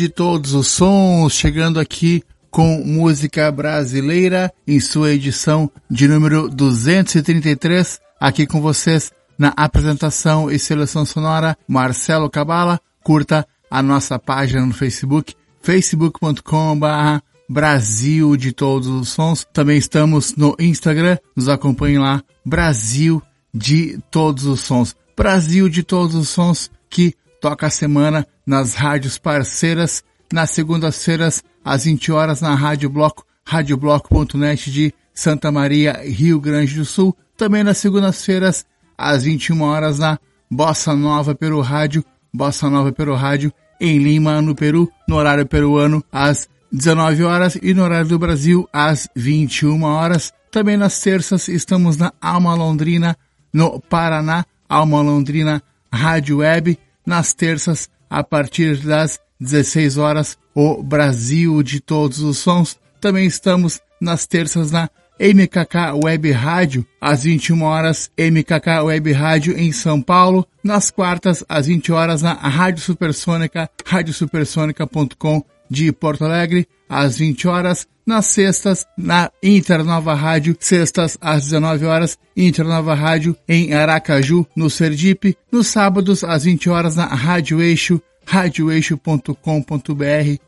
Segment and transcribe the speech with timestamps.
[0.00, 8.00] de todos os sons, chegando aqui com música brasileira em sua edição de número 233,
[8.18, 12.80] aqui com vocês na apresentação e seleção sonora Marcelo Cabala.
[13.04, 19.46] Curta a nossa página no Facebook, facebook.com.br Brasil de todos os sons.
[19.52, 23.22] Também estamos no Instagram, nos acompanhe lá, Brasil
[23.52, 24.96] de todos os sons.
[25.14, 31.84] Brasil de todos os sons que toca a semana nas rádios parceiras, nas segundas-feiras às
[31.84, 37.16] 20 horas na Rádio Bloco, radiobloco.net de Santa Maria, Rio Grande do Sul.
[37.36, 38.66] Também nas segundas-feiras
[38.98, 40.18] às 21 horas na
[40.50, 46.04] Bossa Nova Peru Rádio, Bossa Nova Peru Rádio em Lima, no Peru, no horário peruano
[46.10, 50.32] às 19 horas e no horário do Brasil às 21 horas.
[50.50, 53.16] Também nas terças estamos na Alma Londrina,
[53.52, 56.76] no Paraná, Alma Londrina Rádio Web.
[57.06, 62.76] Nas terças, a partir das 16 horas, o Brasil de todos os sons.
[63.00, 69.70] Também estamos nas terças na MKK Web Rádio, às 21 horas, MKK Web Rádio em
[69.70, 70.46] São Paulo.
[70.64, 77.86] Nas quartas, às 20 horas, na Rádio Supersônica, radiosupersônica.com de Porto Alegre, às 20 horas.
[78.10, 85.36] Nas sextas, na Internova Rádio, sextas às 19 horas, Internova Rádio em Aracaju, no Sergipe.
[85.52, 89.32] Nos sábados, às 20 horas, na Rádio Eixo, radioeixo.com.br,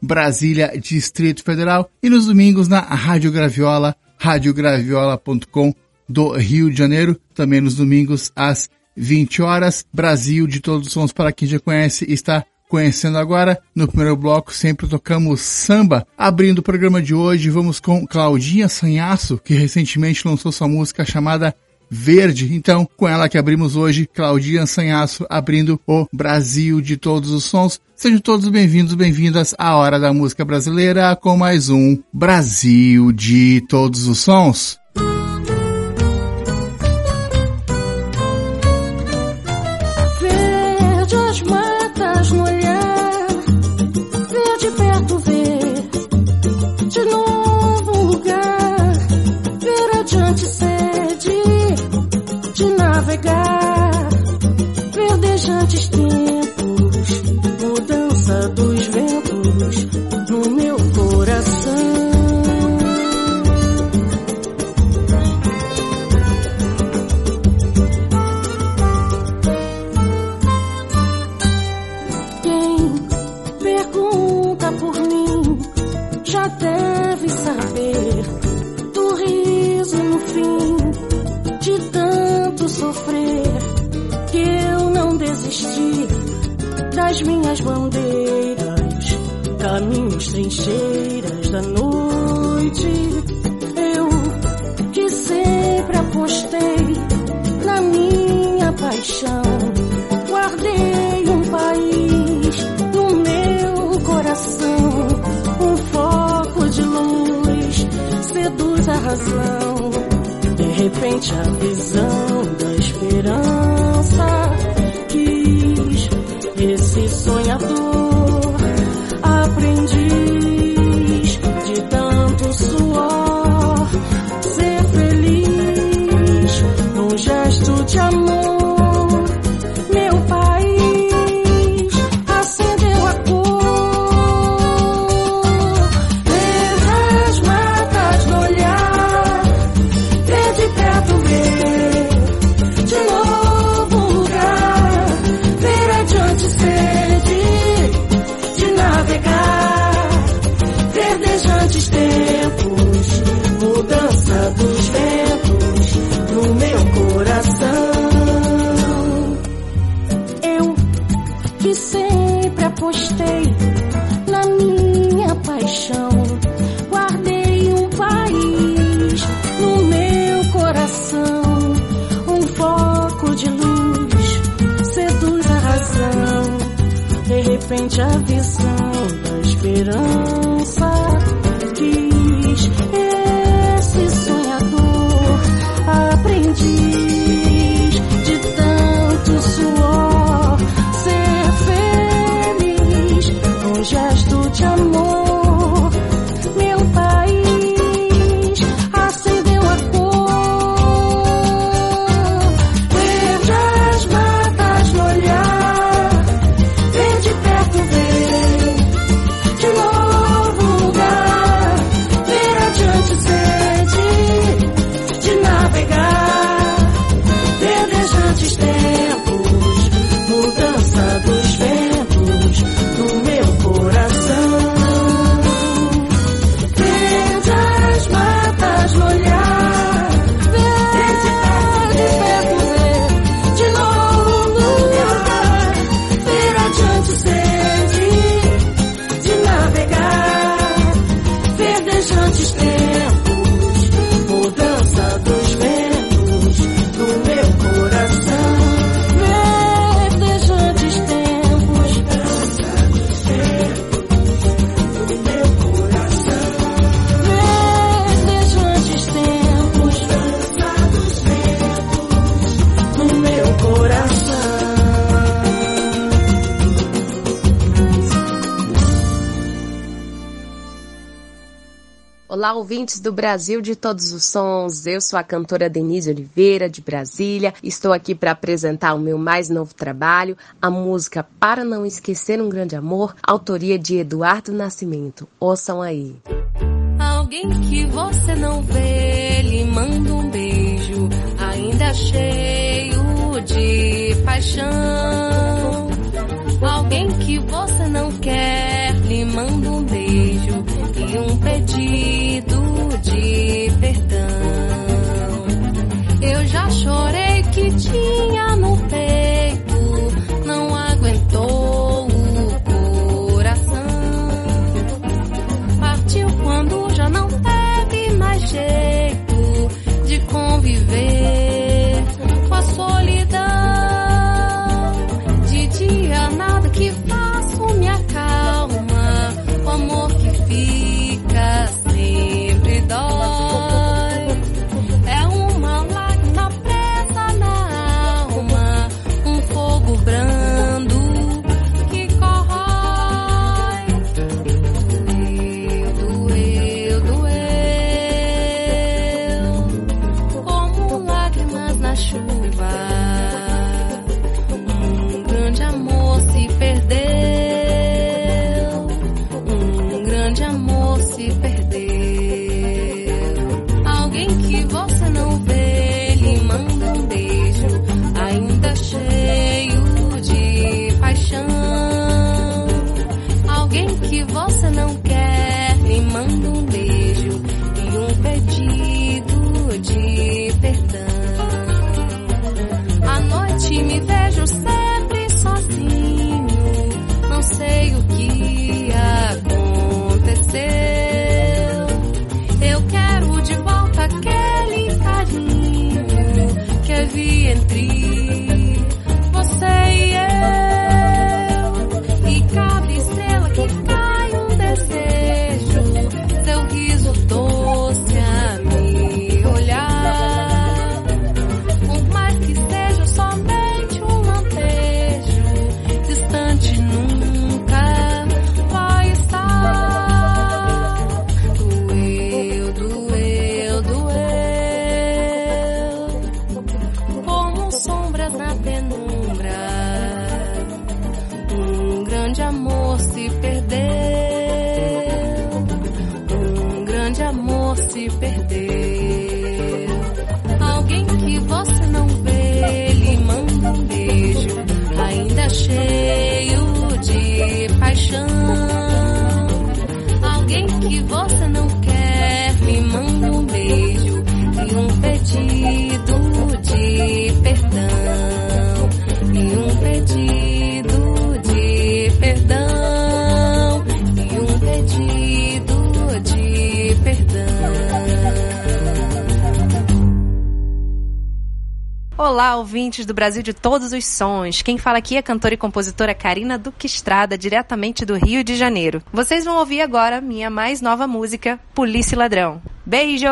[0.03, 1.89] Brasília, Distrito Federal.
[2.03, 5.73] E nos domingos, na Rádio Graviola, radiograviola.com
[6.09, 7.17] do Rio de Janeiro.
[7.33, 9.85] Também nos domingos, às 20 horas.
[9.93, 13.61] Brasil de todos os sons, para quem já conhece, está conhecendo agora.
[13.75, 16.07] No primeiro bloco sempre tocamos samba.
[16.17, 21.55] Abrindo o programa de hoje, vamos com Claudinha Sanhaço, que recentemente lançou sua música chamada
[21.91, 22.55] Verde.
[22.55, 27.79] Então, com ela que abrimos hoje, Claudinha Sanhaço, abrindo o Brasil de todos os sons.
[27.95, 34.09] Sejam todos bem-vindos, bem-vindas à Hora da Música Brasileira com mais um Brasil de todos
[34.09, 34.82] os sons.
[53.23, 54.09] devagar.
[54.93, 57.23] Verdejantes tempos,
[57.61, 59.87] mudança dos ventos
[60.29, 61.73] no meu coração.
[72.43, 72.95] Quem
[73.63, 75.59] pergunta por mim
[76.25, 78.32] já deve saber
[90.43, 92.89] trincheiras da noite.
[93.77, 94.09] Eu
[94.93, 96.77] que sempre apostei
[97.65, 99.43] na minha paixão.
[100.29, 105.09] Guardei um país no meu coração.
[105.61, 107.87] Um foco de luz
[108.23, 110.02] seduz a razão.
[110.83, 114.27] De repente a visão da esperança
[115.09, 116.11] quis
[116.59, 118.57] esse sonhador
[119.23, 120.13] aprendi
[127.93, 128.42] de amor.
[178.01, 180.42] À visão da esperança.
[272.63, 274.87] Ouvintes do Brasil de todos os sons.
[274.87, 277.53] Eu sou a cantora Denise Oliveira, de Brasília.
[277.61, 282.49] Estou aqui para apresentar o meu mais novo trabalho, a música Para Não Esquecer um
[282.49, 285.27] Grande Amor, autoria de Eduardo Nascimento.
[285.41, 286.15] Ouçam aí.
[287.01, 291.09] Alguém que você não vê, lhe manda um beijo,
[291.39, 295.91] ainda cheio de paixão.
[296.63, 300.65] Alguém que você não quer, lhe manda um beijo
[300.97, 302.52] e um pedido
[306.53, 313.83] já chorei que tinha no peito, não aguentou o coração.
[315.81, 321.52] Partiu quando já não teve mais jeito de conviver
[472.53, 474.61] Olá, ouvintes do Brasil de todos os sons.
[474.61, 478.57] Quem fala aqui é a cantora e compositora Karina Duque Estrada, diretamente do Rio de
[478.57, 479.03] Janeiro.
[479.11, 482.61] Vocês vão ouvir agora minha mais nova música, Polícia e Ladrão.
[482.85, 483.27] Beijo!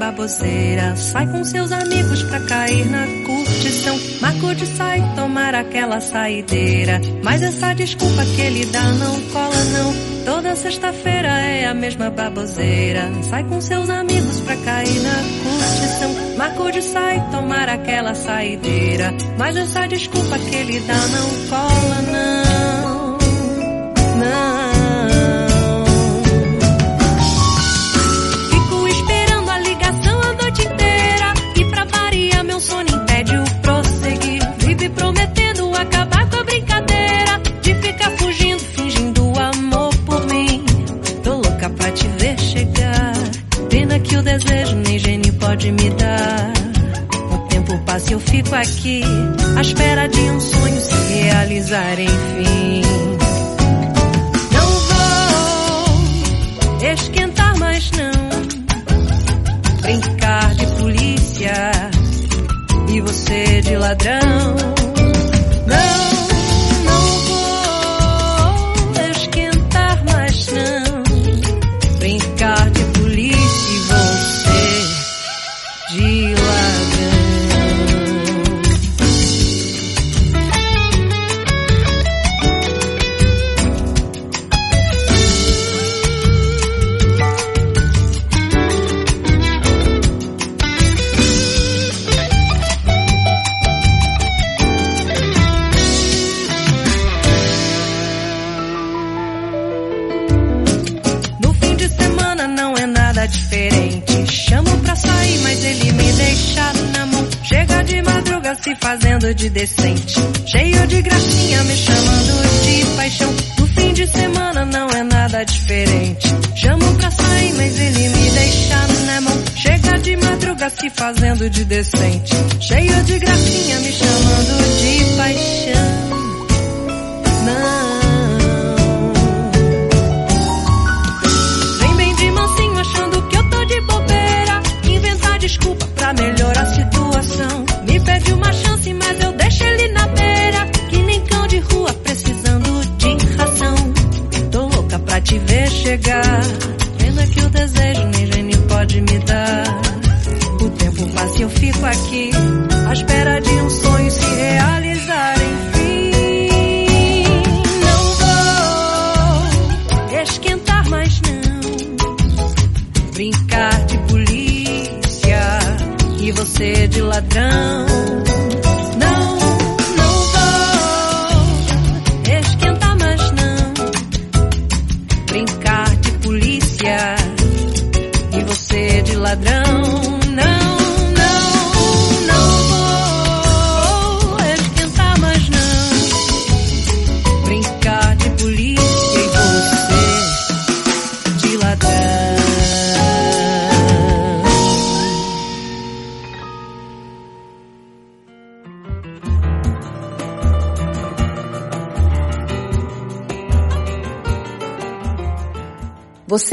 [0.00, 0.96] Baboseira.
[0.96, 4.00] Sai com seus amigos pra cair na curtição.
[4.22, 6.98] Marco de sair, tomar aquela saideira.
[7.22, 9.94] Mas essa desculpa que ele dá não cola, não.
[10.24, 13.10] Toda sexta-feira é a mesma baboseira.
[13.28, 16.36] Sai com seus amigos pra cair na curtição.
[16.38, 19.12] Marco de sair, tomar aquela saideira.
[19.38, 23.18] Mas essa desculpa que ele dá não cola, não.
[24.18, 24.59] Não.
[44.10, 46.52] Que o desejo nem gênio pode me dar.
[47.32, 49.02] O tempo passa e eu fico aqui,
[49.56, 52.82] à espera de um sonho se realizar enfim.
[54.52, 54.66] Não
[56.80, 57.19] vou esquentar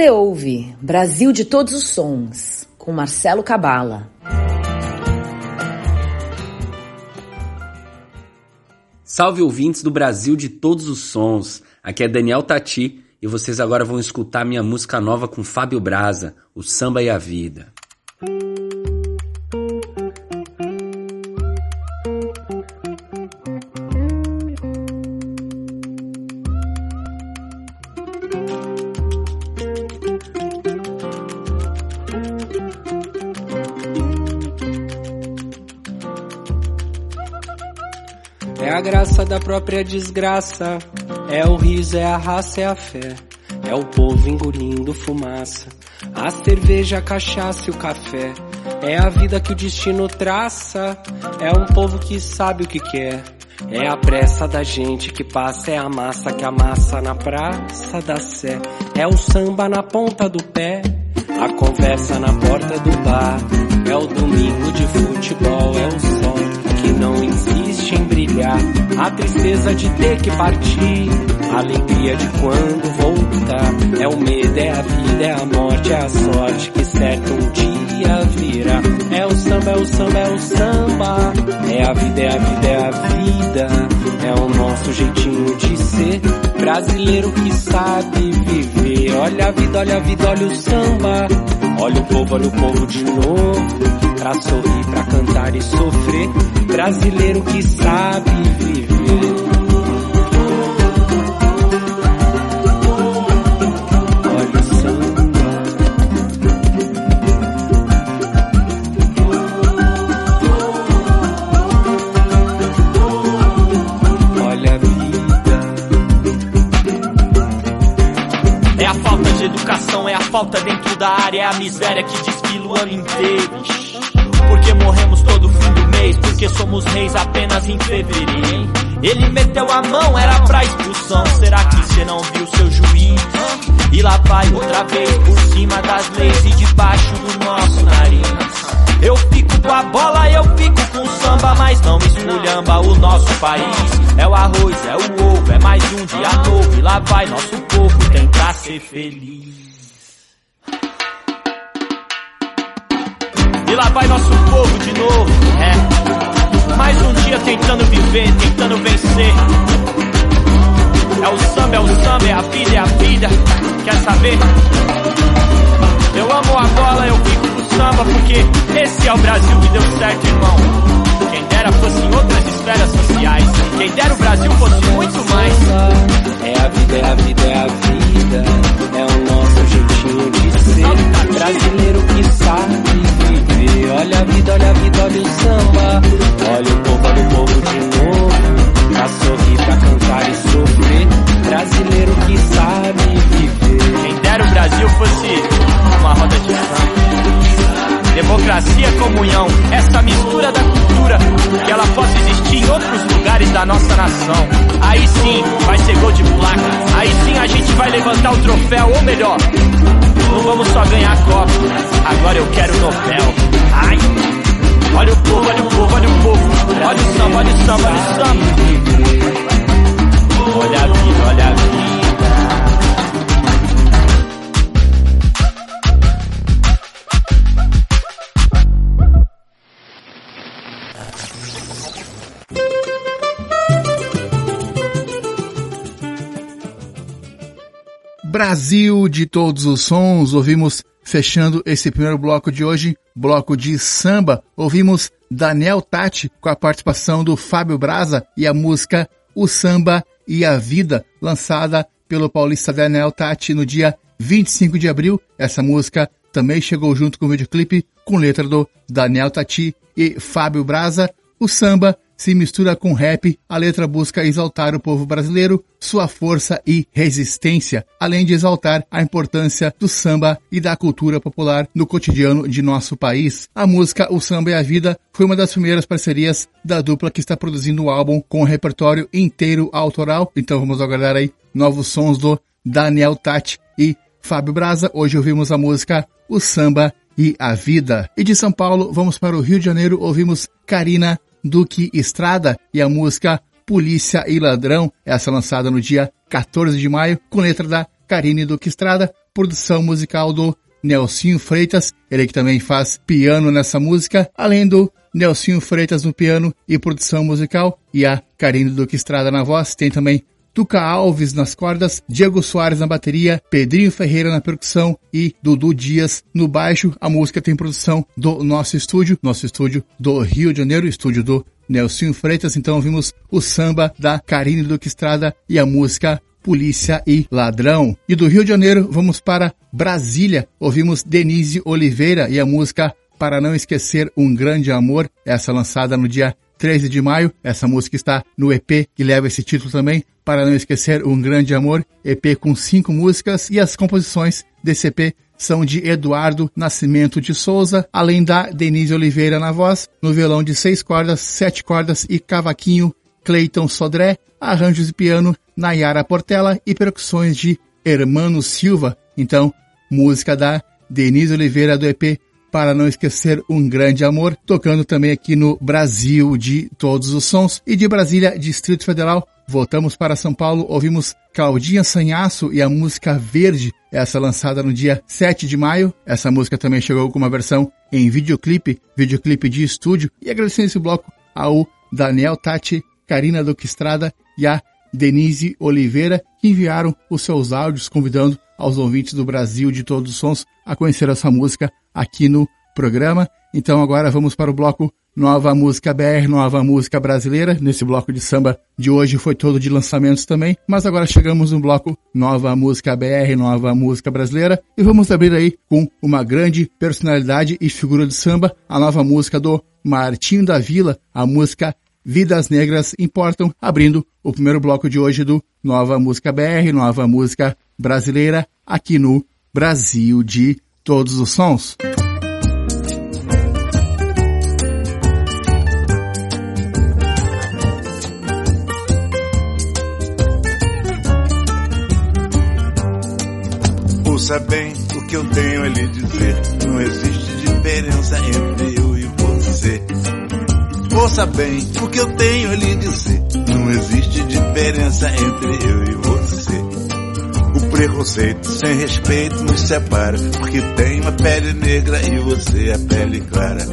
[0.08, 4.10] Você ouve Brasil de Todos os Sons, com Marcelo Cabala.
[9.04, 11.62] Salve ouvintes do Brasil de Todos os Sons.
[11.84, 16.38] Aqui é Daniel Tati e vocês agora vão escutar minha música nova com Fábio Braza,
[16.56, 17.74] O Samba e a Vida.
[38.98, 40.80] Graça da própria desgraça.
[41.30, 43.16] É o riso, é a raça, é a fé.
[43.64, 45.68] É o povo engolindo fumaça.
[46.16, 48.34] A cerveja, a cachaça e o café.
[48.82, 50.98] É a vida que o destino traça.
[51.40, 53.24] É um povo que sabe o que quer.
[53.70, 58.18] É a pressa da gente que passa, é a massa que amassa na praça da
[58.18, 58.60] Sé.
[58.96, 60.82] É o samba na ponta do pé,
[61.40, 63.38] a conversa na porta do bar.
[63.88, 68.58] É o domingo de futebol, é o sol que não insiste em brilhar.
[68.98, 71.10] A tristeza de ter que partir,
[71.54, 74.02] a alegria de quando voltar.
[74.02, 77.52] É o medo, é a vida, é a morte, é a sorte que certo um
[77.52, 78.82] dia virá.
[79.12, 81.34] É o samba, é o samba, é o samba.
[81.72, 83.68] É a vida, é a vida, é a vida.
[84.28, 86.22] É o nosso jeitinho de ser.
[86.60, 89.16] Brasileiro que sabe viver.
[89.16, 91.28] Olha a vida, olha a vida, olha o samba.
[91.80, 93.87] Olha o povo, olha o povo de novo.
[94.18, 96.30] Pra sorrir, pra cantar e sofrer.
[96.68, 99.48] Brasileiro que sabe viver.
[120.38, 123.87] falta dentro da área é a miséria que desfila o ano inteiro.
[124.48, 128.72] Porque morremos todo fim do mês, porque somos reis apenas em fevereiro.
[129.04, 131.26] Ele meteu a mão, era pra expulsão.
[131.40, 133.22] Será que cê não viu seu juiz?
[133.92, 138.68] E lá vai outra vez por cima das leis e debaixo do nosso nariz.
[139.02, 143.34] Eu fico com a bola, eu fico com o samba, mas não esculhamba o nosso
[143.36, 143.76] país.
[144.18, 146.80] É o arroz, é o ovo, é mais um dia novo.
[146.80, 149.47] E lá vai nosso povo tentar ser feliz.
[153.78, 155.32] Lá vai nosso povo de novo,
[155.62, 156.76] é.
[156.76, 159.34] Mais um dia tentando viver, tentando vencer.
[161.24, 163.30] É o samba, é o samba, é a vida, é a vida.
[163.86, 164.38] Quer saber?
[166.16, 169.82] Eu amo a bola, eu fico pro samba, porque esse é o Brasil que deu
[170.00, 170.56] certo, irmão.
[171.32, 173.46] Quem dera fosse em outras esferas sociais.
[173.78, 175.54] Quem dera o Brasil fosse muito mais.
[176.44, 178.44] É a vida, é a vida, é a vida.
[178.98, 181.34] É o nosso jeitinho de ser.
[181.34, 183.92] Brasileiro que sabe viver.
[183.92, 186.02] Olha a vida, olha a vida, olha o samba.
[186.50, 188.28] Olha o povo, olha o povo de novo.
[188.94, 189.58] Pra sorrir,
[239.10, 245.10] De todos os sons, ouvimos fechando esse primeiro bloco de hoje, bloco de samba, ouvimos
[245.32, 250.58] Daniel Tati com a participação do Fábio Braza e a música O Samba e a
[250.58, 255.22] Vida, lançada pelo paulista Daniel Tati no dia 25 de abril.
[255.38, 260.64] Essa música também chegou junto com o videoclipe com letra do Daniel Tati e Fábio
[260.64, 261.10] Braza.
[261.40, 266.60] O samba se mistura com rap, a letra busca exaltar o povo brasileiro, sua força
[266.66, 272.48] e resistência, além de exaltar a importância do samba e da cultura popular no cotidiano
[272.48, 273.48] de nosso país.
[273.54, 277.20] A música O Samba e a Vida foi uma das primeiras parcerias da dupla que
[277.20, 282.18] está produzindo o álbum com o repertório inteiro autoral, então vamos aguardar aí novos sons
[282.18, 284.90] do Daniel Tati e Fábio Braza.
[284.94, 288.10] Hoje ouvimos a música O Samba e a Vida.
[288.18, 292.82] E de São Paulo, vamos para o Rio de Janeiro, ouvimos Karina Duque Estrada e
[292.82, 297.88] a música Polícia e Ladrão, essa lançada no dia 14 de maio, com letra da
[298.08, 304.30] Karine Duque Estrada, produção musical do Nelsinho Freitas, ele que também faz piano nessa música,
[304.38, 309.44] além do Nelsinho Freitas no piano e produção musical, e a Karine Duque Estrada na
[309.44, 310.24] voz, tem também
[310.58, 316.24] Tuca Alves nas cordas, Diego Soares na bateria, Pedrinho Ferreira na percussão e Dudu Dias
[316.34, 316.96] no baixo.
[317.00, 321.46] A música tem produção do nosso estúdio, nosso estúdio do Rio de Janeiro, estúdio do
[321.70, 322.58] Nelson Freitas.
[322.58, 327.96] Então ouvimos o samba da Karine Duque Estrada e a música Polícia e Ladrão.
[328.10, 330.48] E do Rio de Janeiro vamos para Brasília.
[330.60, 336.08] Ouvimos Denise Oliveira e a música Para Não Esquecer Um Grande Amor, essa lançada no
[336.08, 337.32] dia 13 de maio.
[337.44, 341.56] Essa música está no EP que leva esse título também, para não esquecer Um Grande
[341.56, 347.34] Amor, EP com cinco músicas e as composições desse EP são de Eduardo Nascimento de
[347.34, 352.20] Souza, além da Denise Oliveira na voz, no violão de seis cordas, sete cordas e
[352.20, 352.94] cavaquinho,
[353.24, 358.98] Cleiton Sodré, arranjos de piano, Nayara Portela e percussões de Hermano Silva.
[359.16, 359.54] Então,
[359.90, 362.20] música da Denise Oliveira do EP
[362.52, 367.62] para não esquecer um grande amor, tocando também aqui no Brasil de todos os sons
[367.66, 369.28] e de Brasília, Distrito Federal.
[369.48, 375.02] Voltamos para São Paulo, ouvimos Claudinha Sanhaço e a música Verde, essa lançada no dia
[375.08, 375.94] 7 de maio.
[376.06, 380.12] Essa música também chegou com uma versão em videoclipe, videoclipe de estúdio.
[380.22, 384.62] E agradecendo esse bloco ao Daniel Tati, Karina Duque Estrada e a
[384.94, 390.18] Denise Oliveira, que enviaram os seus áudios convidando aos ouvintes do Brasil de todos os
[390.18, 393.28] sons a conhecer essa música aqui no programa.
[393.54, 397.58] Então agora vamos para o bloco Nova Música BR, Nova Música Brasileira.
[397.60, 401.60] Nesse bloco de samba de hoje foi todo de lançamentos também, mas agora chegamos no
[401.60, 407.58] bloco Nova Música BR, Nova Música Brasileira e vamos abrir aí com uma grande personalidade
[407.60, 412.94] e figura de samba, a nova música do Martinho da Vila, a música Vidas Negras
[413.00, 419.00] Importam, abrindo o primeiro bloco de hoje do Nova Música BR, Nova Música Brasileira, aqui
[419.00, 421.76] no Brasil de todos os sons.
[434.06, 436.36] Ouça bem o que eu tenho a lhe dizer.
[436.66, 439.82] Não existe diferença entre eu e você.
[440.96, 443.24] Ouça bem o que eu tenho a lhe dizer.
[443.50, 446.67] Não existe diferença entre eu e você.
[447.58, 453.20] O preconceito sem respeito nos separa, porque tem uma pele negra e você a pele
[453.22, 453.66] clara.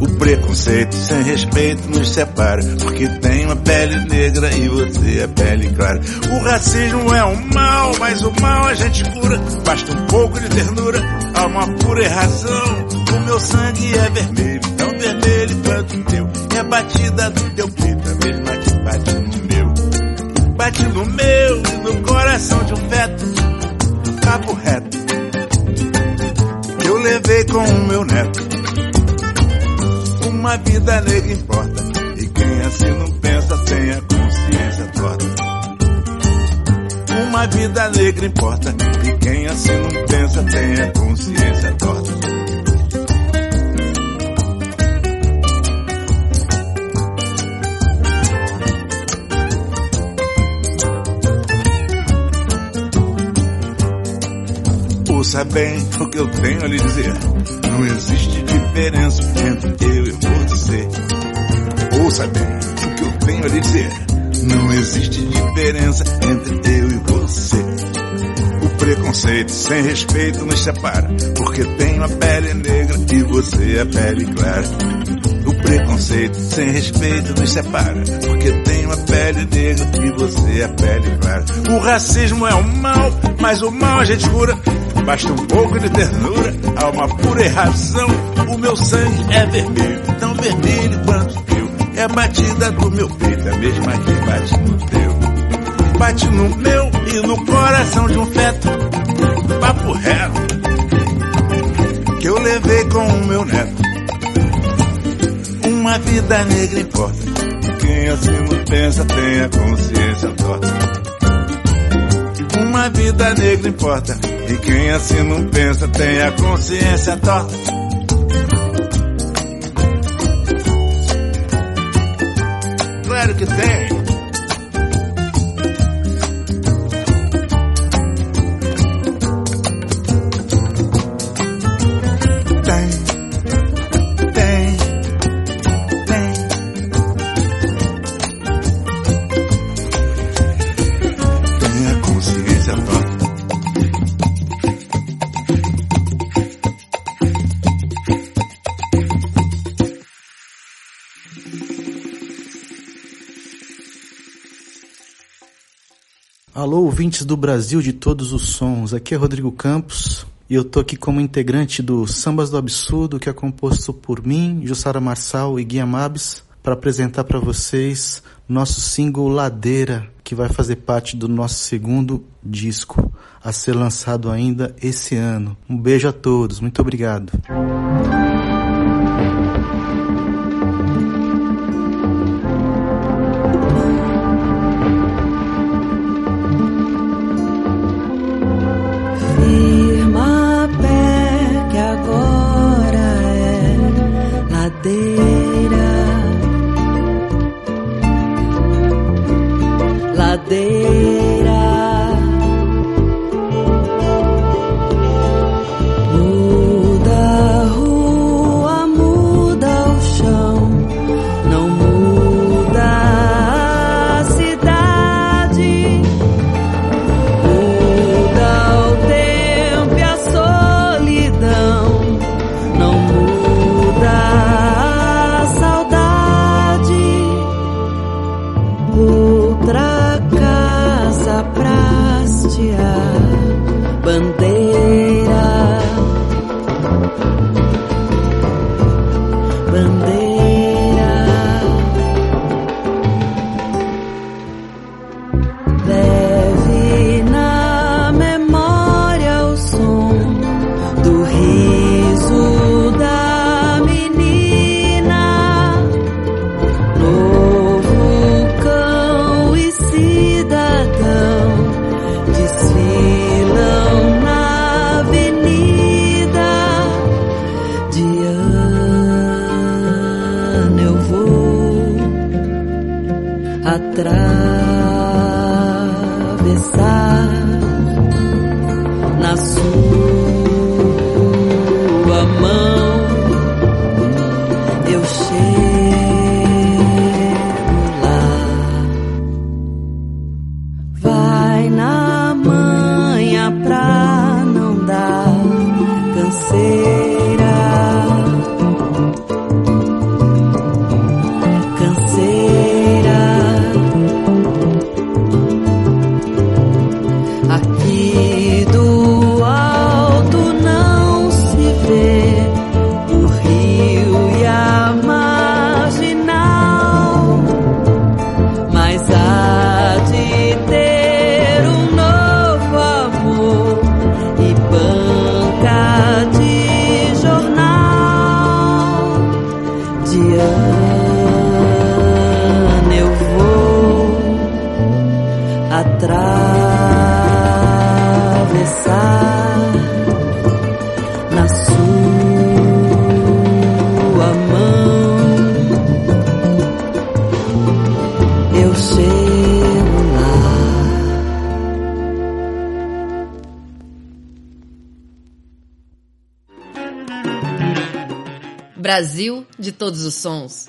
[0.00, 5.68] O preconceito sem respeito nos separa, porque tem uma pele negra e você a pele
[5.74, 6.00] clara.
[6.30, 9.36] O racismo é um mal, mas o mal a gente cura.
[9.66, 11.02] Basta um pouco de ternura,
[11.44, 12.86] uma pura razão.
[13.16, 16.28] O meu sangue é vermelho, tão vermelho quanto o teu.
[16.56, 19.37] É batida do teu peito, a mesma que bate no
[20.84, 23.24] no meu no coração de um feto.
[24.24, 24.98] Papo reto.
[26.78, 28.40] Que eu levei com o meu neto.
[30.28, 31.84] Uma vida negra importa.
[32.16, 35.24] E quem assim não pensa tem a consciência torta.
[37.28, 38.74] Uma vida negra importa.
[39.04, 42.47] E quem assim não pensa tem a consciência torta.
[55.18, 57.12] Ouça bem o que eu tenho a lhe dizer.
[57.68, 60.88] Não existe diferença entre eu e você.
[62.04, 63.90] Ouça bem o que eu tenho a lhe dizer.
[64.44, 67.56] Não existe diferença entre eu e você.
[68.62, 74.24] O preconceito sem respeito nos separa, porque tenho a pele negra e você a pele
[74.24, 74.68] clara.
[75.46, 81.18] O preconceito sem respeito nos separa, porque tenho a pele negra e você a pele
[81.20, 81.44] clara.
[81.70, 84.56] O racismo é um mal, mas o mal a gente cura.
[85.08, 88.08] Basta um pouco de ternura, há uma pura razão.
[88.52, 91.70] O meu sangue é vermelho, tão vermelho quanto o teu.
[91.96, 95.98] É a batida do meu peito, a mesma que bate no teu.
[95.98, 98.68] Bate no meu e no coração de um feto.
[99.58, 100.40] Papo reto,
[102.20, 103.82] que eu levei com o meu neto.
[105.68, 107.18] Uma vida negra importa.
[107.80, 110.68] Quem assim não pensa tem a consciência torta.
[112.60, 114.37] Uma vida negra importa.
[114.48, 117.54] E quem assim não pensa tem a consciência torta.
[123.04, 123.87] Claro que tem.
[156.98, 158.92] Ouvintes do Brasil de todos os sons.
[158.92, 163.28] Aqui é Rodrigo Campos e eu tô aqui como integrante do Sambas do Absurdo, que
[163.28, 169.28] é composto por mim, Jussara Marçal e Guia Mabs, para apresentar para vocês nosso single
[169.28, 173.12] Ladeira, que vai fazer parte do nosso segundo disco,
[173.44, 175.56] a ser lançado ainda esse ano.
[175.70, 177.30] Um beijo a todos, muito obrigado.
[358.98, 360.68] Brasil de todos os sons.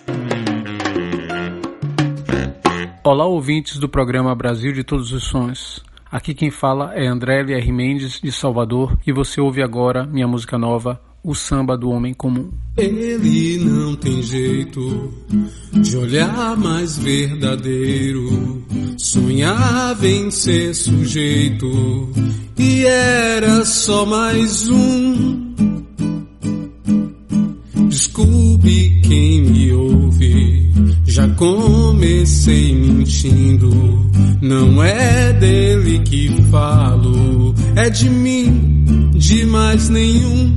[3.03, 5.83] Olá, ouvintes do programa Brasil de Todos os Sons.
[6.11, 7.71] Aqui quem fala é André R.
[7.71, 12.51] Mendes, de Salvador, e você ouve agora minha música nova, O Samba do Homem Comum.
[12.77, 15.11] Ele não tem jeito
[15.73, 18.63] de olhar mais verdadeiro.
[18.95, 21.67] Sonhava em ser sujeito
[22.59, 25.28] e era só mais um
[37.89, 40.55] de mim, de mais nenhum.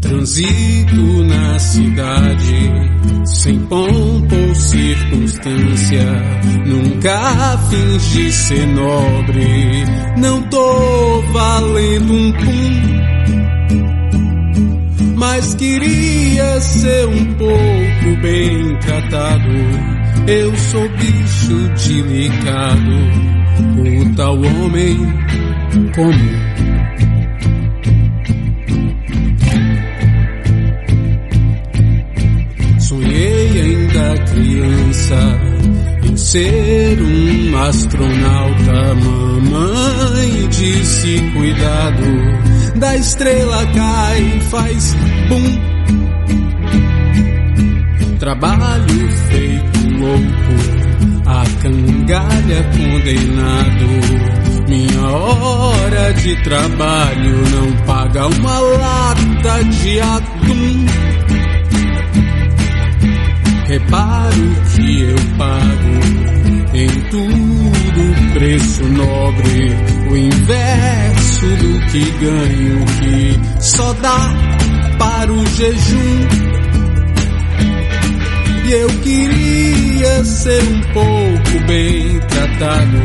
[0.00, 2.70] Transito na cidade,
[3.24, 6.04] sem pompa ou circunstância.
[6.66, 9.84] Nunca fingi ser nobre,
[10.18, 13.04] não tô valendo um pum
[15.16, 19.50] mas queria ser um pouco bem tratado.
[20.28, 24.96] Eu sou bicho delicado, o tal homem
[25.94, 26.54] comum.
[32.78, 35.40] Sonhei ainda criança
[36.04, 38.94] em ser um astronauta.
[38.94, 42.44] Mamãe disse cuidado
[42.76, 44.94] da estrela cai, faz
[45.28, 45.74] bum.
[48.18, 50.93] Trabalho feito louco,
[51.26, 54.24] a cangalha condenado.
[54.68, 60.86] Minha hora de trabalho não paga uma lata de atum.
[63.66, 66.24] Reparo que eu pago
[66.74, 69.76] em tudo preço nobre,
[70.10, 74.34] o inverso do que ganho, que só dá
[74.98, 76.53] para o jejum.
[78.76, 82.96] Eu queria ser um pouco bem tratado,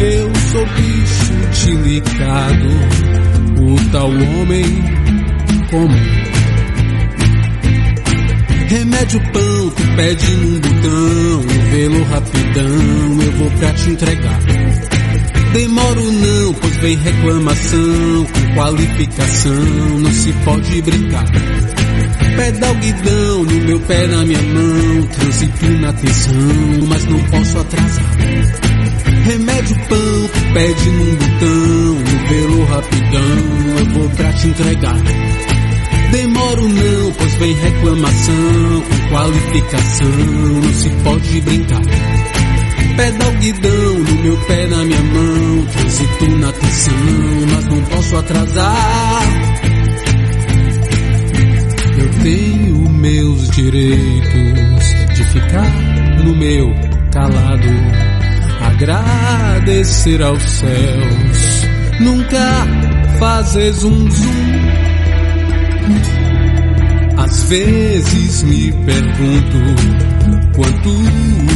[0.00, 1.26] eu sou bicho
[1.96, 2.68] delicado,
[3.58, 4.64] o tal homem
[5.70, 5.88] comum.
[8.68, 11.40] Remédio pão, tu pede num botão,
[11.70, 14.40] vê-lo rapidão, eu vou pra te entregar.
[15.52, 19.54] Demoro não, pois vem reclamação, com qualificação,
[20.00, 21.24] não se pode brincar.
[22.36, 26.34] Pedal guidão, no meu pé, na minha mão, trânsito na atenção,
[26.88, 28.16] mas não posso atrasar.
[29.24, 34.96] Remédio pão, pede num botão, vê-lo rapidão, eu vou pra te entregar.
[36.12, 41.82] Demoro não, pois vem reclamação, com qualificação, não se pode brincar.
[42.96, 46.94] Pedal guidão, no meu pé, na minha mão, trânsito na atenção,
[47.52, 49.65] mas não posso atrasar.
[52.26, 55.72] Tenho meus direitos de ficar
[56.24, 56.74] no meu
[57.12, 57.68] calado,
[58.62, 61.66] agradecer aos céus,
[62.00, 62.66] nunca
[63.20, 64.26] fazer zum zum
[67.16, 69.58] às vezes me pergunto
[70.52, 70.90] quanto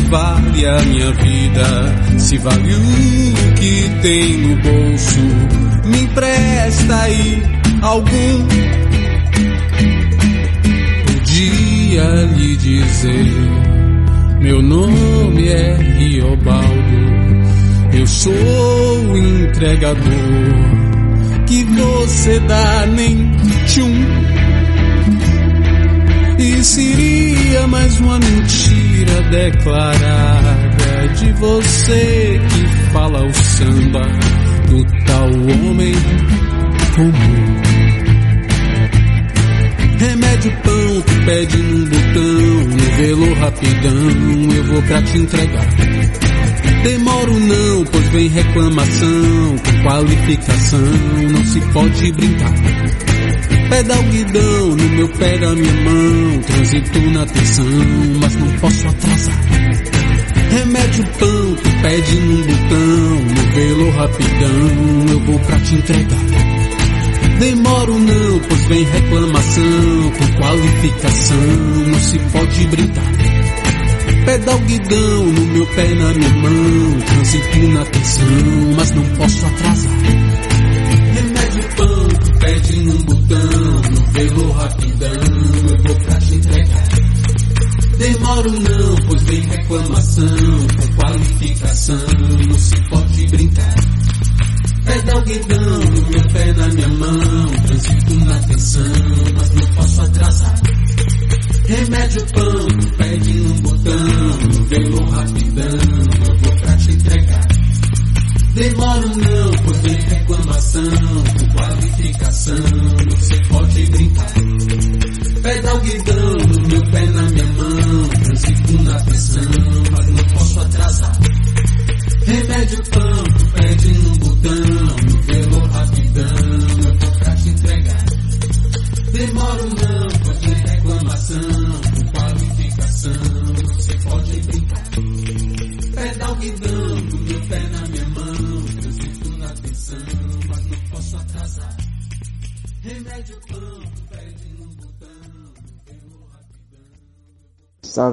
[0.08, 5.20] vale a minha vida, se vale o que tem no bolso,
[5.86, 7.42] me empresta aí
[7.82, 8.89] algum.
[11.90, 13.34] Podia lhe dizer,
[14.40, 16.68] meu nome é Riobaldo,
[17.92, 20.04] eu sou o entregador
[21.48, 23.32] que você dá nem
[23.66, 23.92] tchum.
[26.38, 34.06] E seria mais uma mentira declarada de você que fala o samba
[34.68, 35.94] do tal homem
[36.94, 37.69] comum.
[40.00, 45.66] Remédio pão, tu pede num botão, no velo rapidão, eu vou pra te entregar.
[46.82, 50.80] Demoro não, pois vem reclamação, com qualificação,
[51.30, 52.54] não se pode brincar.
[53.68, 57.66] Pedal guidão, no meu pé da minha mão, transito na tensão,
[58.22, 59.40] mas não posso atrasar.
[60.50, 66.29] Remédio pão, tu pede num botão, no velo rapidão, eu vou pra te entregar.
[67.40, 71.36] Demoro não, pois vem reclamação, com qualificação,
[71.86, 73.12] não se pode brincar.
[74.26, 78.26] Pedal guidão, no meu pé na minha mão, transito na tensão,
[78.76, 79.98] mas não posso atrasar.
[81.14, 82.08] Remédio pão,
[82.40, 86.88] pede num botão, no velo rapidão, eu vou pra te entregar.
[87.96, 90.26] Demoro não, pois vem reclamação,
[90.76, 92.06] com qualificação,
[92.46, 93.79] não se pode brincar.
[95.20, 98.82] No meu pé na minha mão, transito na tensão,
[99.36, 100.54] mas não posso atrasar.
[101.68, 105.78] Remédio pão, pede num botão, velo rapidão,
[106.26, 107.48] eu vou pra te entregar.
[108.54, 110.82] Demoro não, pois reclamação,
[111.38, 112.56] com qualificação,
[113.20, 114.32] se pode brincar.
[115.42, 119.29] Pedal guidão, no meu pé na minha mão, transito na tensão,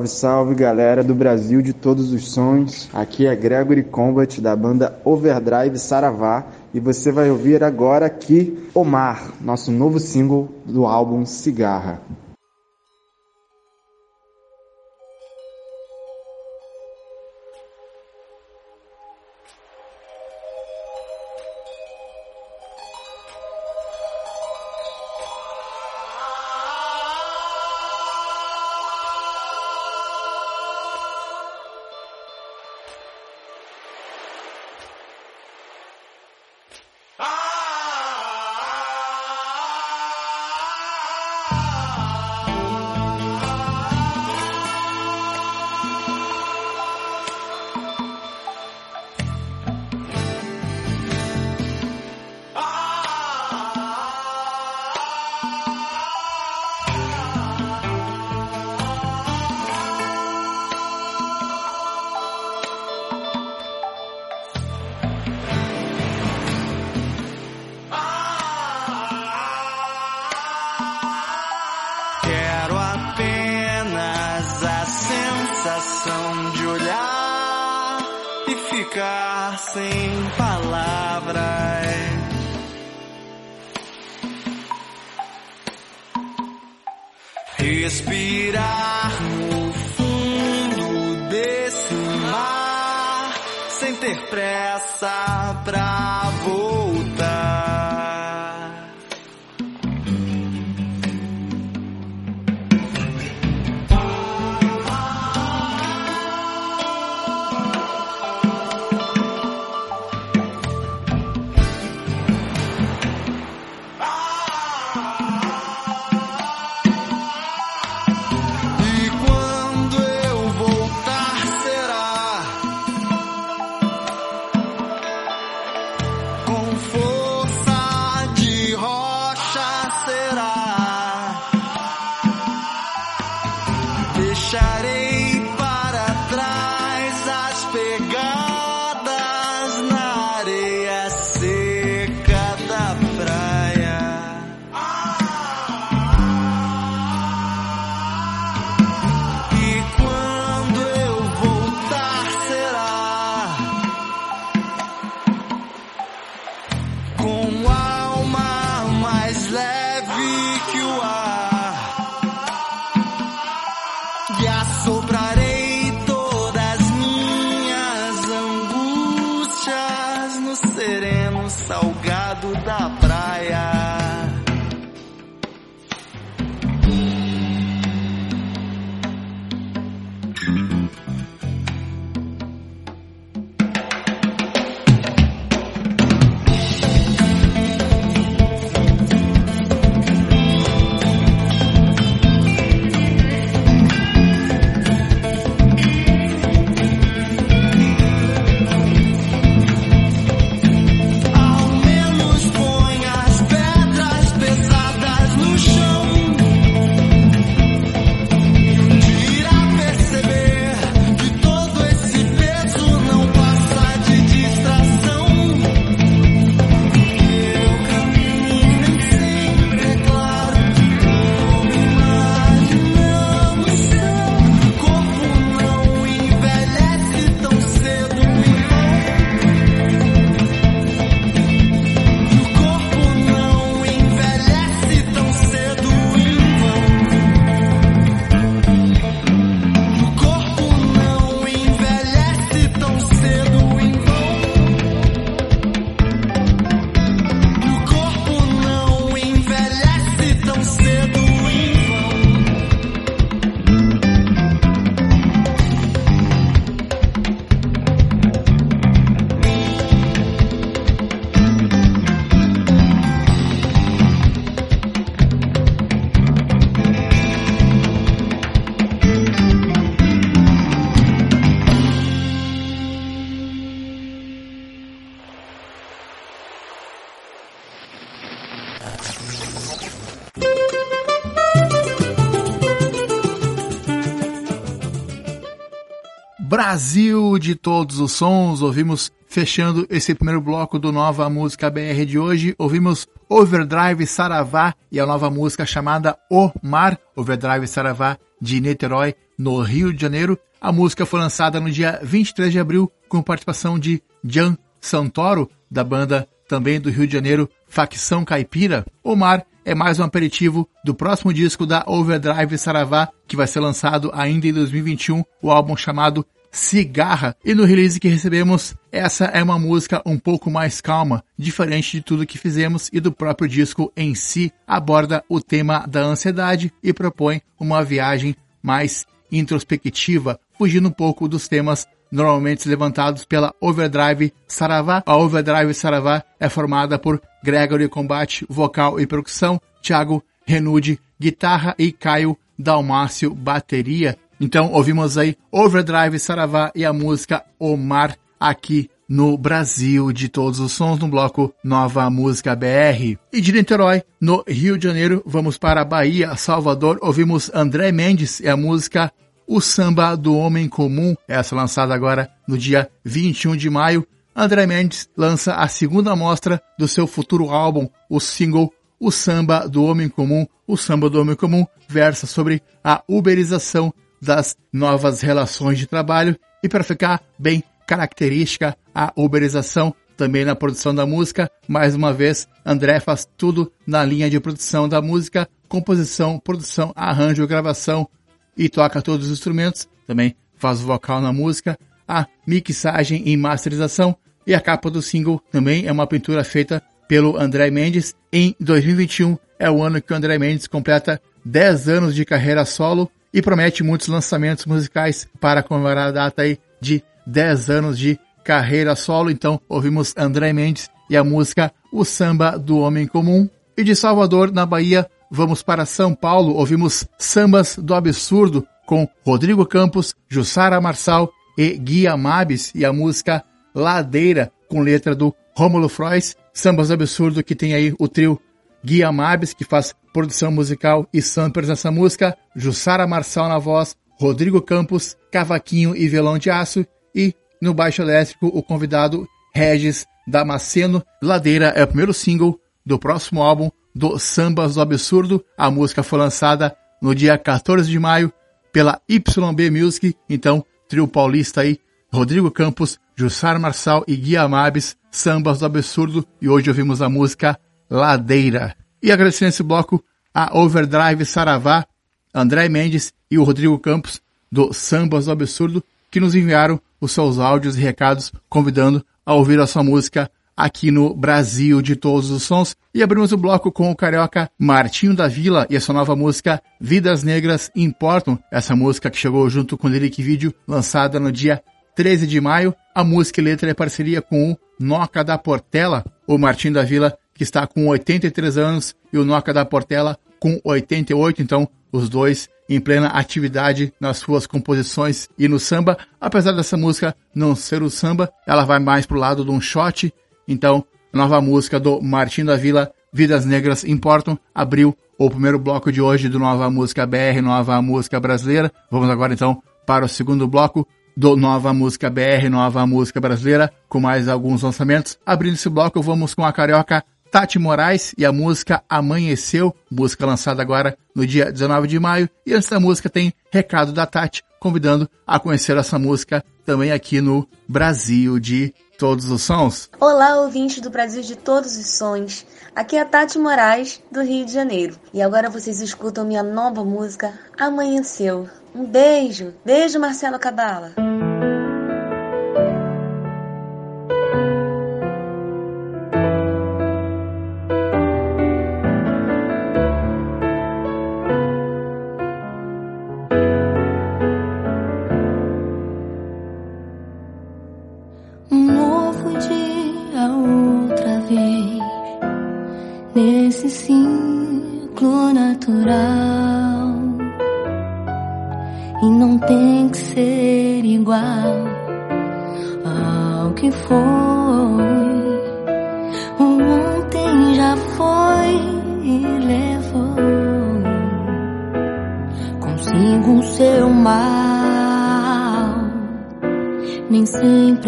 [0.08, 2.90] Salve, salve galera do Brasil de todos os sons.
[2.94, 9.32] Aqui é Gregory Combat da banda Overdrive Saravá e você vai ouvir agora aqui Omar,
[9.42, 12.02] nosso novo single do álbum Cigarra.
[286.68, 288.62] Brasil de todos os sons.
[288.62, 295.00] Ouvimos fechando esse primeiro bloco do Nova Música BR de hoje, ouvimos Overdrive Saravá e
[295.00, 300.38] a nova música chamada O Mar, Overdrive Saravá de Niterói, no Rio de Janeiro.
[300.60, 305.86] A música foi lançada no dia 23 de abril com participação de Jan Santoro, da
[305.86, 308.86] banda também do Rio de Janeiro, Facção Caipira.
[309.02, 313.62] O Mar é mais um aperitivo do próximo disco da Overdrive Saravá, que vai ser
[313.62, 317.36] lançado ainda em 2021, o álbum chamado Cigarra.
[317.44, 322.02] E no release que recebemos, essa é uma música um pouco mais calma, diferente de
[322.02, 326.94] tudo que fizemos e do próprio disco em si, aborda o tema da ansiedade e
[326.94, 335.04] propõe uma viagem mais introspectiva, fugindo um pouco dos temas normalmente levantados pela Overdrive Saravá.
[335.06, 341.92] A Overdrive Saravá é formada por Gregory Combate, vocal e percussão, Thiago Renude, guitarra e
[341.92, 344.18] Caio Dalmácio, bateria.
[344.40, 350.74] Então ouvimos aí Overdrive Saravá e a música Omar aqui no Brasil de todos os
[350.74, 353.18] sons no bloco Nova Música BR.
[353.32, 358.40] E de Niterói, no Rio de Janeiro, vamos para a Bahia, Salvador, ouvimos André Mendes
[358.40, 359.12] e a música
[359.48, 364.06] O Samba do Homem Comum, essa lançada agora no dia 21 de maio.
[364.36, 369.84] André Mendes lança a segunda mostra do seu futuro álbum, o single O Samba do
[369.84, 370.46] Homem Comum.
[370.68, 376.70] O Samba do Homem Comum versa sobre a uberização das novas relações de trabalho e
[376.70, 381.50] para ficar bem característica a uberização também na produção da música.
[381.68, 387.48] Mais uma vez, André faz tudo na linha de produção da música, composição, produção, arranjo,
[387.48, 388.08] gravação
[388.58, 389.88] e toca todos os instrumentos.
[390.06, 395.42] Também faz o vocal na música, a mixagem e masterização e a capa do single
[395.52, 398.16] também é uma pintura feita pelo André Mendes.
[398.32, 403.12] Em 2021 é o ano que o André Mendes completa 10 anos de carreira solo
[403.38, 408.96] e promete muitos lançamentos musicais para comemorar a data aí de 10 anos de carreira
[408.96, 409.30] solo.
[409.30, 413.48] Então, ouvimos André Mendes e a música O Samba do Homem Comum.
[413.78, 419.68] E de Salvador, na Bahia, vamos para São Paulo, ouvimos Sambas do Absurdo com Rodrigo
[419.68, 423.44] Campos, Jussara Marçal e Guia Mabes e a música
[423.76, 426.36] Ladeira com letra do Rômulo Frois.
[426.52, 428.42] Sambas do Absurdo que tem aí o trio
[428.84, 434.62] Guia Mabes, que faz produção musical e samples nessa música, Jussara Marçal na voz, Rodrigo
[434.62, 441.04] Campos, cavaquinho e violão de aço e no baixo elétrico o convidado Regis Damasceno.
[441.22, 445.44] Ladeira é o primeiro single do próximo álbum do Sambas do Absurdo.
[445.58, 448.32] A música foi lançada no dia 14 de maio
[448.72, 451.80] pela YB Music, então trio paulista aí,
[452.12, 457.60] Rodrigo Campos, Jussara Marçal e Guia Amabes, Sambas do Absurdo, e hoje ouvimos a música
[457.90, 458.76] Ladeira.
[459.02, 461.86] E agradecendo esse bloco a Overdrive Saravá,
[462.34, 464.22] André Mendes e o Rodrigo Campos,
[464.52, 469.60] do Sambas do Absurdo, que nos enviaram os seus áudios e recados convidando a ouvir
[469.60, 472.76] a sua música aqui no Brasil de todos os sons.
[472.94, 476.62] E abrimos o bloco com o carioca Martinho da Vila e a sua nova música
[476.82, 478.40] Vidas Negras Importam.
[478.52, 481.62] Essa música que chegou junto com o lyric vídeo lançada no dia
[481.96, 482.74] 13 de maio.
[482.96, 486.04] A música e letra é parceria com o Noca da Portela.
[486.26, 490.60] O Martinho da Vila que está com 83 anos e o Noca da Portela com
[490.64, 495.98] 88, então os dois em plena atividade nas suas composições e no samba.
[496.20, 500.14] Apesar dessa música não ser o samba, ela vai mais pro lado de um shot.
[500.48, 500.84] Então,
[501.14, 506.30] nova música do Martim da Vila, Vidas Negras Importam, abriu o primeiro bloco de hoje
[506.30, 508.72] do Nova Música BR, Nova Música Brasileira.
[508.92, 514.00] Vamos agora então para o segundo bloco do Nova Música BR, Nova Música Brasileira, com
[514.00, 515.18] mais alguns lançamentos.
[515.26, 520.62] Abrindo esse bloco, vamos com a carioca Tati Moraes e a música Amanheceu, música lançada
[520.62, 522.30] agora no dia 19 de maio.
[522.46, 527.22] E antes da música tem recado da Tati, convidando a conhecer essa música também aqui
[527.22, 529.90] no Brasil de Todos os Sons.
[530.00, 532.46] Olá, ouvintes do Brasil de Todos os Sons.
[532.76, 534.96] Aqui é a Tati Moraes, do Rio de Janeiro.
[535.14, 538.50] E agora vocês escutam minha nova música Amanheceu.
[538.74, 539.54] Um beijo.
[539.66, 540.94] Beijo, Marcelo Cabala.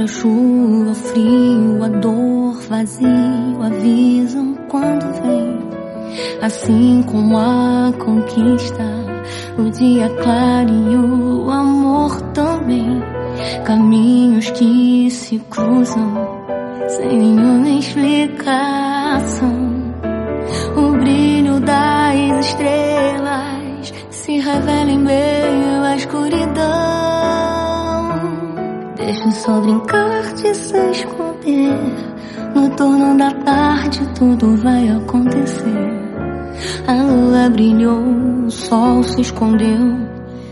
[0.01, 5.59] A chuva, o frio, a dor, vazio avisam quando vem.
[6.41, 8.83] Assim como a conquista,
[9.57, 13.01] o dia claro e o amor também.
[13.65, 16.13] Caminhos que se cruzam
[16.87, 19.69] sem nenhuma explicação.
[20.75, 26.88] O brilho das estrelas se revela em meio à escuridão.
[29.09, 31.79] Deixa o sol brincar de se esconder.
[32.53, 35.89] No torno da tarde tudo vai acontecer.
[36.87, 38.03] A lua brilhou,
[38.45, 39.97] o sol se escondeu.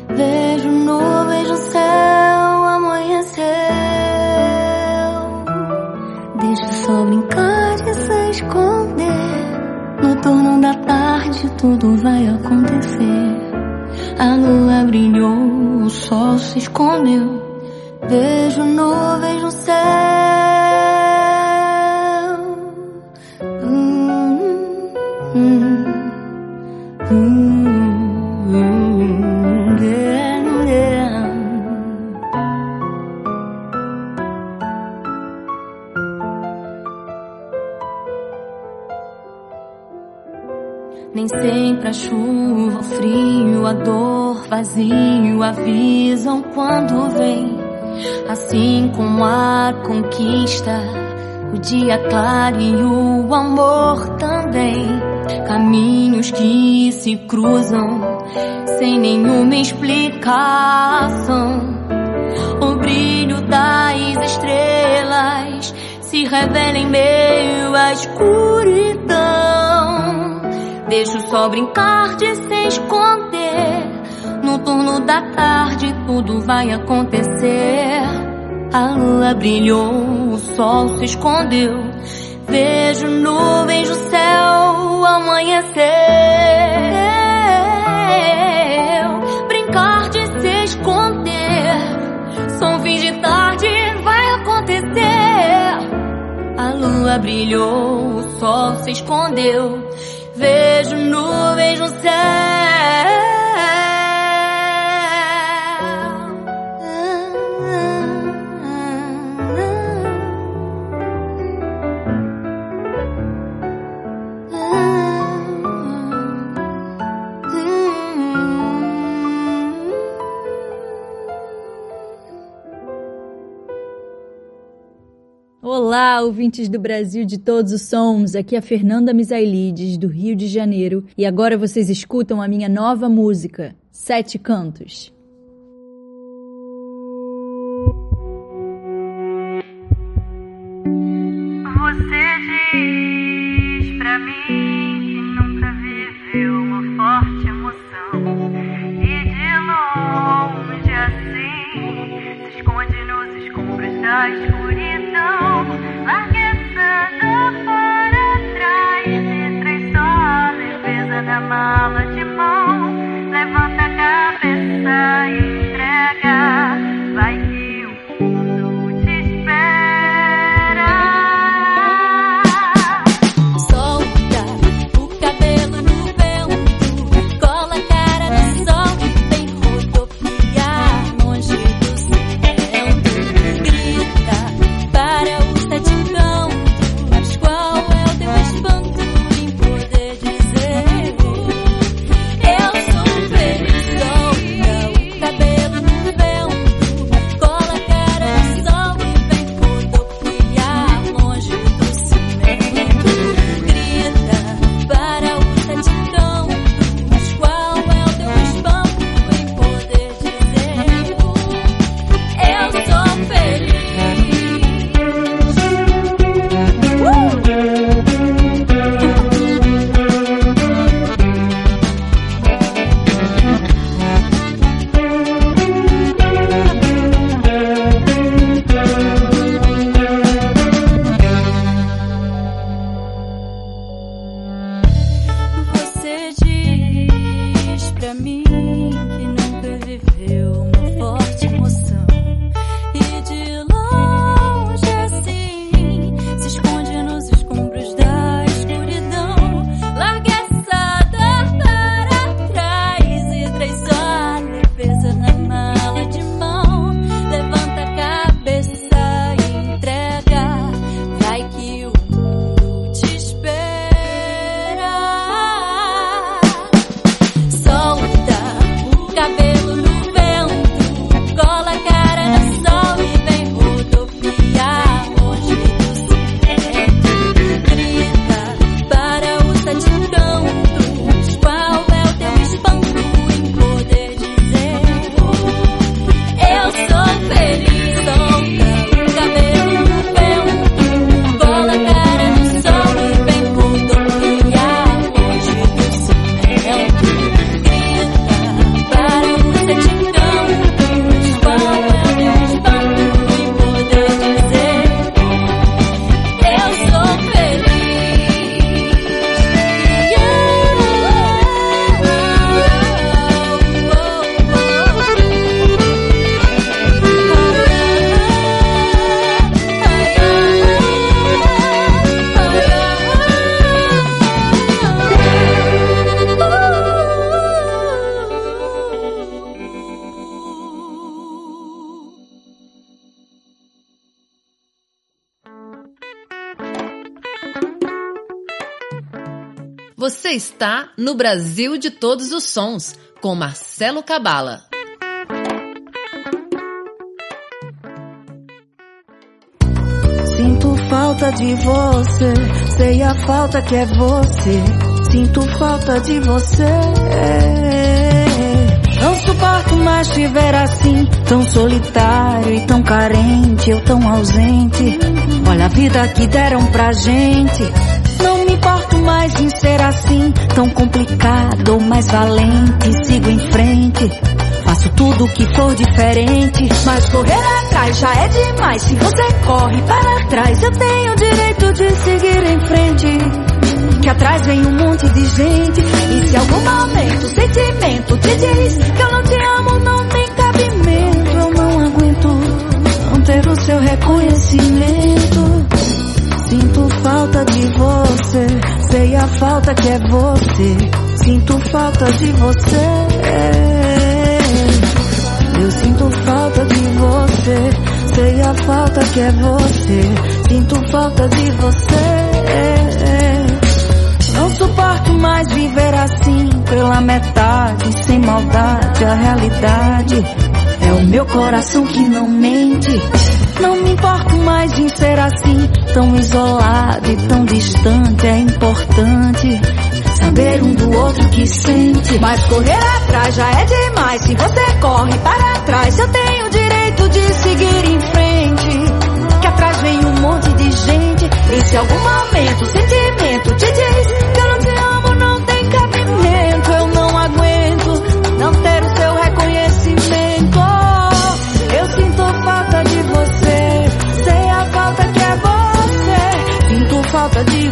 [0.09, 3.45] Vejo nuvens no céu, amanheceu.
[6.41, 10.01] Deixa o sol brincar de se esconder.
[10.01, 13.37] No torno da tarde tudo vai acontecer.
[14.17, 17.46] A lua brilhou, o sol se escondeu.
[18.09, 19.75] Vejo nuvens no céu.
[23.63, 24.93] Hum,
[25.35, 25.85] hum,
[27.11, 28.55] hum,
[29.81, 30.39] yeah,
[30.69, 31.27] yeah.
[41.13, 47.56] Nem sempre a chuva, o frio, a dor, vazio avisam quando vem.
[48.27, 50.81] Assim como a conquista,
[51.53, 54.85] o dia claro e o amor também.
[55.47, 58.01] Caminhos que se cruzam
[58.77, 60.97] sem nenhuma explicação.
[62.61, 69.17] O brilho das estrelas se revela em meio à escuridão.
[70.89, 73.26] Deixa o sol brincar de se esconder.
[74.67, 78.01] No turno da tarde tudo vai acontecer.
[78.73, 81.85] A lua brilhou, o sol se escondeu.
[82.49, 85.85] Vejo nuvens no céu amanhecer.
[89.47, 91.77] Brincar de se esconder.
[92.59, 93.69] Som fim de tarde
[94.03, 95.77] vai acontecer.
[96.57, 99.89] A lua brilhou, o sol se escondeu.
[100.35, 102.46] Vejo nuvens no céu.
[125.97, 128.35] Olá, ouvintes do Brasil de todos os sons.
[128.35, 132.69] Aqui é a Fernanda Misailides, do Rio de Janeiro, e agora vocês escutam a minha
[132.69, 135.11] nova música, Sete Cantos.
[141.79, 142.21] Você
[143.81, 148.11] diz pra mim que nunca viveu uma forte emoção
[149.01, 154.29] e de longe assim se esconde nos escombros da
[161.39, 163.29] mala de mão.
[163.29, 165.46] Levanta a cabeça e
[340.27, 344.61] Você está no Brasil de Todos os Sons, com Marcelo Cabala.
[350.35, 352.33] Sinto falta de você,
[352.75, 354.63] sei a falta que é você.
[355.09, 356.65] Sinto falta de você.
[358.99, 364.99] Não suporto mais te ver assim, tão solitário e tão carente, eu tão ausente.
[365.49, 367.63] Olha a vida que deram pra gente.
[368.21, 368.76] Não me importo
[369.07, 373.05] mais em ser assim, tão complicado mais valente.
[373.05, 374.11] Sigo em frente,
[374.65, 376.67] faço tudo que for diferente.
[376.85, 378.81] Mas correr atrás já é demais.
[378.81, 383.17] Se você corre para trás, eu tenho o direito de seguir em frente.
[384.01, 385.81] Que atrás vem um monte de gente.
[385.81, 390.27] E se algum momento o sentimento te diz que eu não te amo, não tem
[390.35, 391.31] cabimento.
[391.31, 392.27] Eu não aguento
[393.09, 395.56] não ter o seu reconhecimento.
[397.03, 398.47] Falta de você,
[398.89, 400.77] sei a falta que é você.
[401.23, 403.07] Sinto falta de você.
[405.61, 407.69] Eu sinto falta de você,
[408.15, 410.01] sei a falta que é você.
[410.49, 412.27] Sinto falta de você.
[414.33, 420.25] Não suporto mais viver assim, pela metade, sem maldade, a realidade.
[420.81, 422.99] É o meu coração que não mente.
[423.61, 428.27] Não me importo mais em ser assim, tão isolado e tão distante.
[428.27, 429.61] É importante
[430.19, 432.19] saber um do outro que sente.
[432.19, 434.21] Mas correr atrás já é demais.
[434.21, 439.39] Se você corre para trás, eu tenho o direito de seguir em frente.
[439.41, 441.29] Que atrás vem um monte de gente.
[441.51, 444.26] E se algum momento o sentimento te diz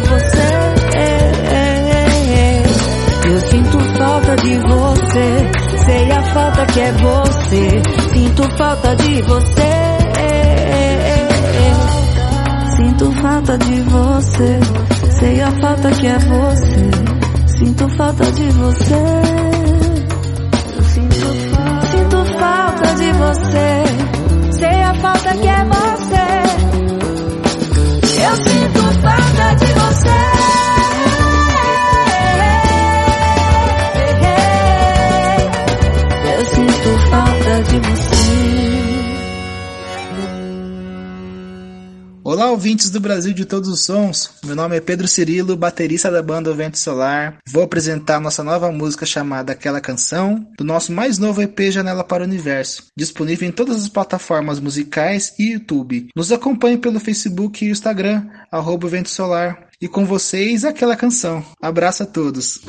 [0.06, 0.46] você.
[3.28, 5.50] Eu sinto falta de você,
[5.84, 7.82] sei a falta que é você.
[8.12, 9.96] Sinto falta de você.
[12.76, 14.60] Sinto falta de você,
[15.18, 16.90] sei a falta que é você.
[17.58, 18.94] Sinto falta de você.
[20.76, 23.84] Eu sinto falta, sinto falta de você,
[24.58, 26.26] sei a falta que é você.
[28.22, 28.75] Eu sinto
[30.06, 30.65] de
[42.56, 44.30] ouvintes do Brasil de todos os sons.
[44.42, 47.36] Meu nome é Pedro Cirilo, baterista da banda O Vento Solar.
[47.46, 52.22] Vou apresentar nossa nova música chamada Aquela Canção, do nosso mais novo EP Janela para
[52.22, 56.08] o Universo, disponível em todas as plataformas musicais e YouTube.
[56.16, 59.66] Nos acompanhe pelo Facebook e Instagram, arroba Vento Solar.
[59.78, 61.44] E com vocês, Aquela Canção.
[61.60, 62.62] Abraço a todos.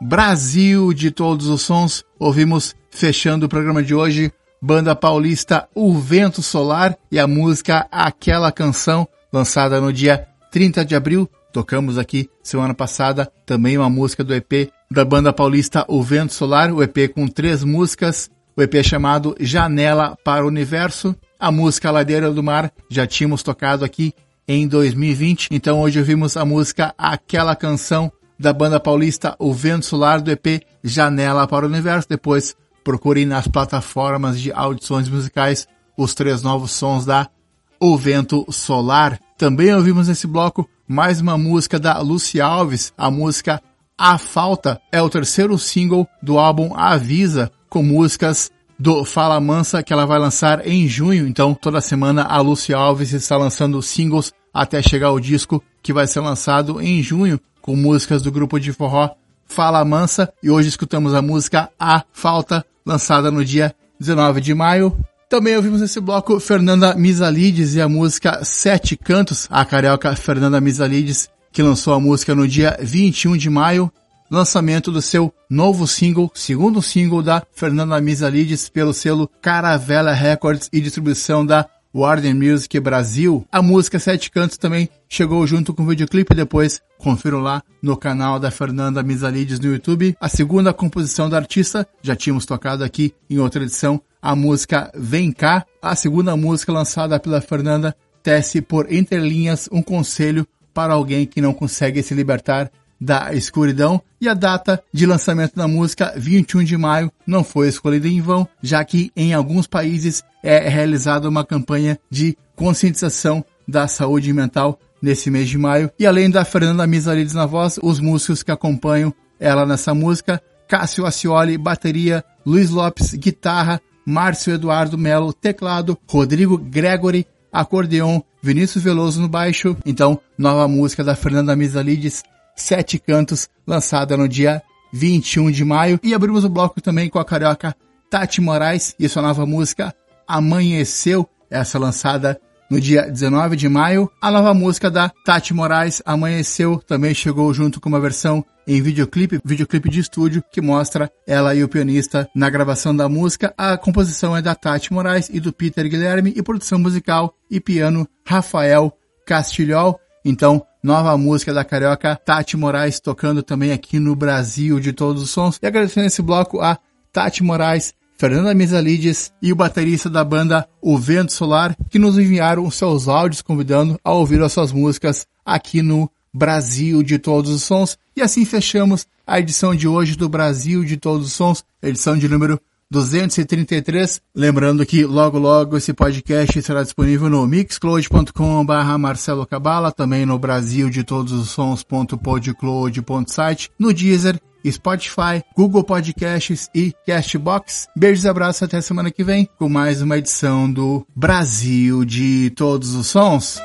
[0.00, 4.32] Brasil de todos os sons, ouvimos fechando o programa de hoje,
[4.62, 10.94] banda paulista O Vento Solar e a música Aquela Canção, lançada no dia 30 de
[10.94, 11.28] abril.
[11.52, 16.72] Tocamos aqui semana passada também uma música do EP da banda paulista O Vento Solar,
[16.72, 22.30] o EP com três músicas, o EP chamado Janela para o Universo, a música Ladeira
[22.32, 24.14] do Mar, já tínhamos tocado aqui
[24.48, 30.22] em 2020, então hoje ouvimos a música Aquela Canção da banda paulista O Vento Solar
[30.22, 32.08] do EP Janela para o Universo.
[32.08, 37.28] Depois procurem nas plataformas de audições musicais os três novos sons da
[37.80, 39.18] O Vento Solar.
[39.36, 43.60] Também ouvimos nesse bloco mais uma música da Lucy Alves, a música
[43.98, 49.92] A Falta é o terceiro single do álbum Avisa, com músicas do Fala Mansa que
[49.92, 51.26] ela vai lançar em junho.
[51.26, 56.06] Então, toda semana a Lucy Alves está lançando singles até chegar o disco que vai
[56.06, 59.10] ser lançado em junho com músicas do grupo de forró
[59.46, 64.96] Fala Mansa e hoje escutamos a música A Falta, lançada no dia 19 de maio.
[65.28, 71.28] Também ouvimos nesse bloco Fernanda Misalides e a música Sete Cantos, a carioca Fernanda Misalides,
[71.52, 73.90] que lançou a música no dia 21 de maio,
[74.30, 80.80] lançamento do seu novo single, segundo single da Fernanda Misalides pelo selo Caravela Records e
[80.80, 83.46] distribuição da Warner Music Brasil.
[83.50, 88.38] A música Sete Cantos também chegou junto com o videoclipe, depois confiram lá no canal
[88.38, 90.14] da Fernanda Misalides no YouTube.
[90.20, 95.32] A segunda composição da artista, já tínhamos tocado aqui em outra edição, a música Vem
[95.32, 95.64] Cá.
[95.80, 101.54] A segunda música lançada pela Fernanda tece por entrelinhas um conselho para alguém que não
[101.54, 102.70] consegue se libertar
[103.00, 108.08] da escuridão e a data de lançamento da música 21 de maio não foi escolhida
[108.08, 114.32] em vão, já que em alguns países é realizada uma campanha de conscientização da saúde
[114.32, 115.90] mental nesse mês de maio.
[115.98, 121.04] E além da Fernanda Misarides na voz, os músicos que acompanham ela nessa música, Cássio
[121.04, 129.28] Ascioli, bateria, Luiz Lopes, guitarra, Márcio Eduardo Melo, teclado, Rodrigo Gregory, acordeon, Vinícius Veloso no
[129.28, 129.76] baixo.
[129.84, 132.22] Então, nova música da Fernanda Misalides,
[132.56, 136.00] Sete Cantos, lançada no dia 21 de maio.
[136.02, 137.76] E abrimos o bloco também com a carioca
[138.10, 139.94] Tati Moraes e sua nova música
[140.26, 142.40] Amanheceu, essa lançada
[142.70, 144.10] no dia 19 de maio.
[144.20, 149.40] A nova música da Tati Moraes, Amanheceu, também chegou junto com uma versão em videoclipe,
[149.44, 153.54] videoclipe de estúdio, que mostra ela e o pianista na gravação da música.
[153.56, 158.08] A composição é da Tati Moraes e do Peter Guilherme e produção musical e piano
[158.26, 158.92] Rafael
[159.24, 160.00] Castilhol.
[160.24, 165.30] Então, nova música da carioca Tati Moraes tocando também aqui no Brasil de todos os
[165.30, 165.58] sons.
[165.60, 166.78] E agradecendo esse bloco a
[167.12, 172.64] Tati Moraes, Fernanda Mesalides e o baterista da banda O Vento Solar, que nos enviaram
[172.64, 177.64] os seus áudios convidando a ouvir as suas músicas aqui no Brasil de Todos os
[177.64, 177.98] Sons.
[178.16, 182.28] E assim fechamos a edição de hoje do Brasil de Todos os Sons, edição de
[182.28, 182.60] número
[182.90, 184.20] 233.
[184.34, 190.90] Lembrando que logo logo esse podcast será disponível no mixcloud.com/barra Marcelo Cabala, também no Brasil
[190.90, 197.88] de todos os sons.podcloud.site, no Deezer, Spotify, Google Podcasts e Castbox.
[197.96, 202.94] Beijos e abraços até semana que vem com mais uma edição do Brasil de todos
[202.94, 203.60] os sons.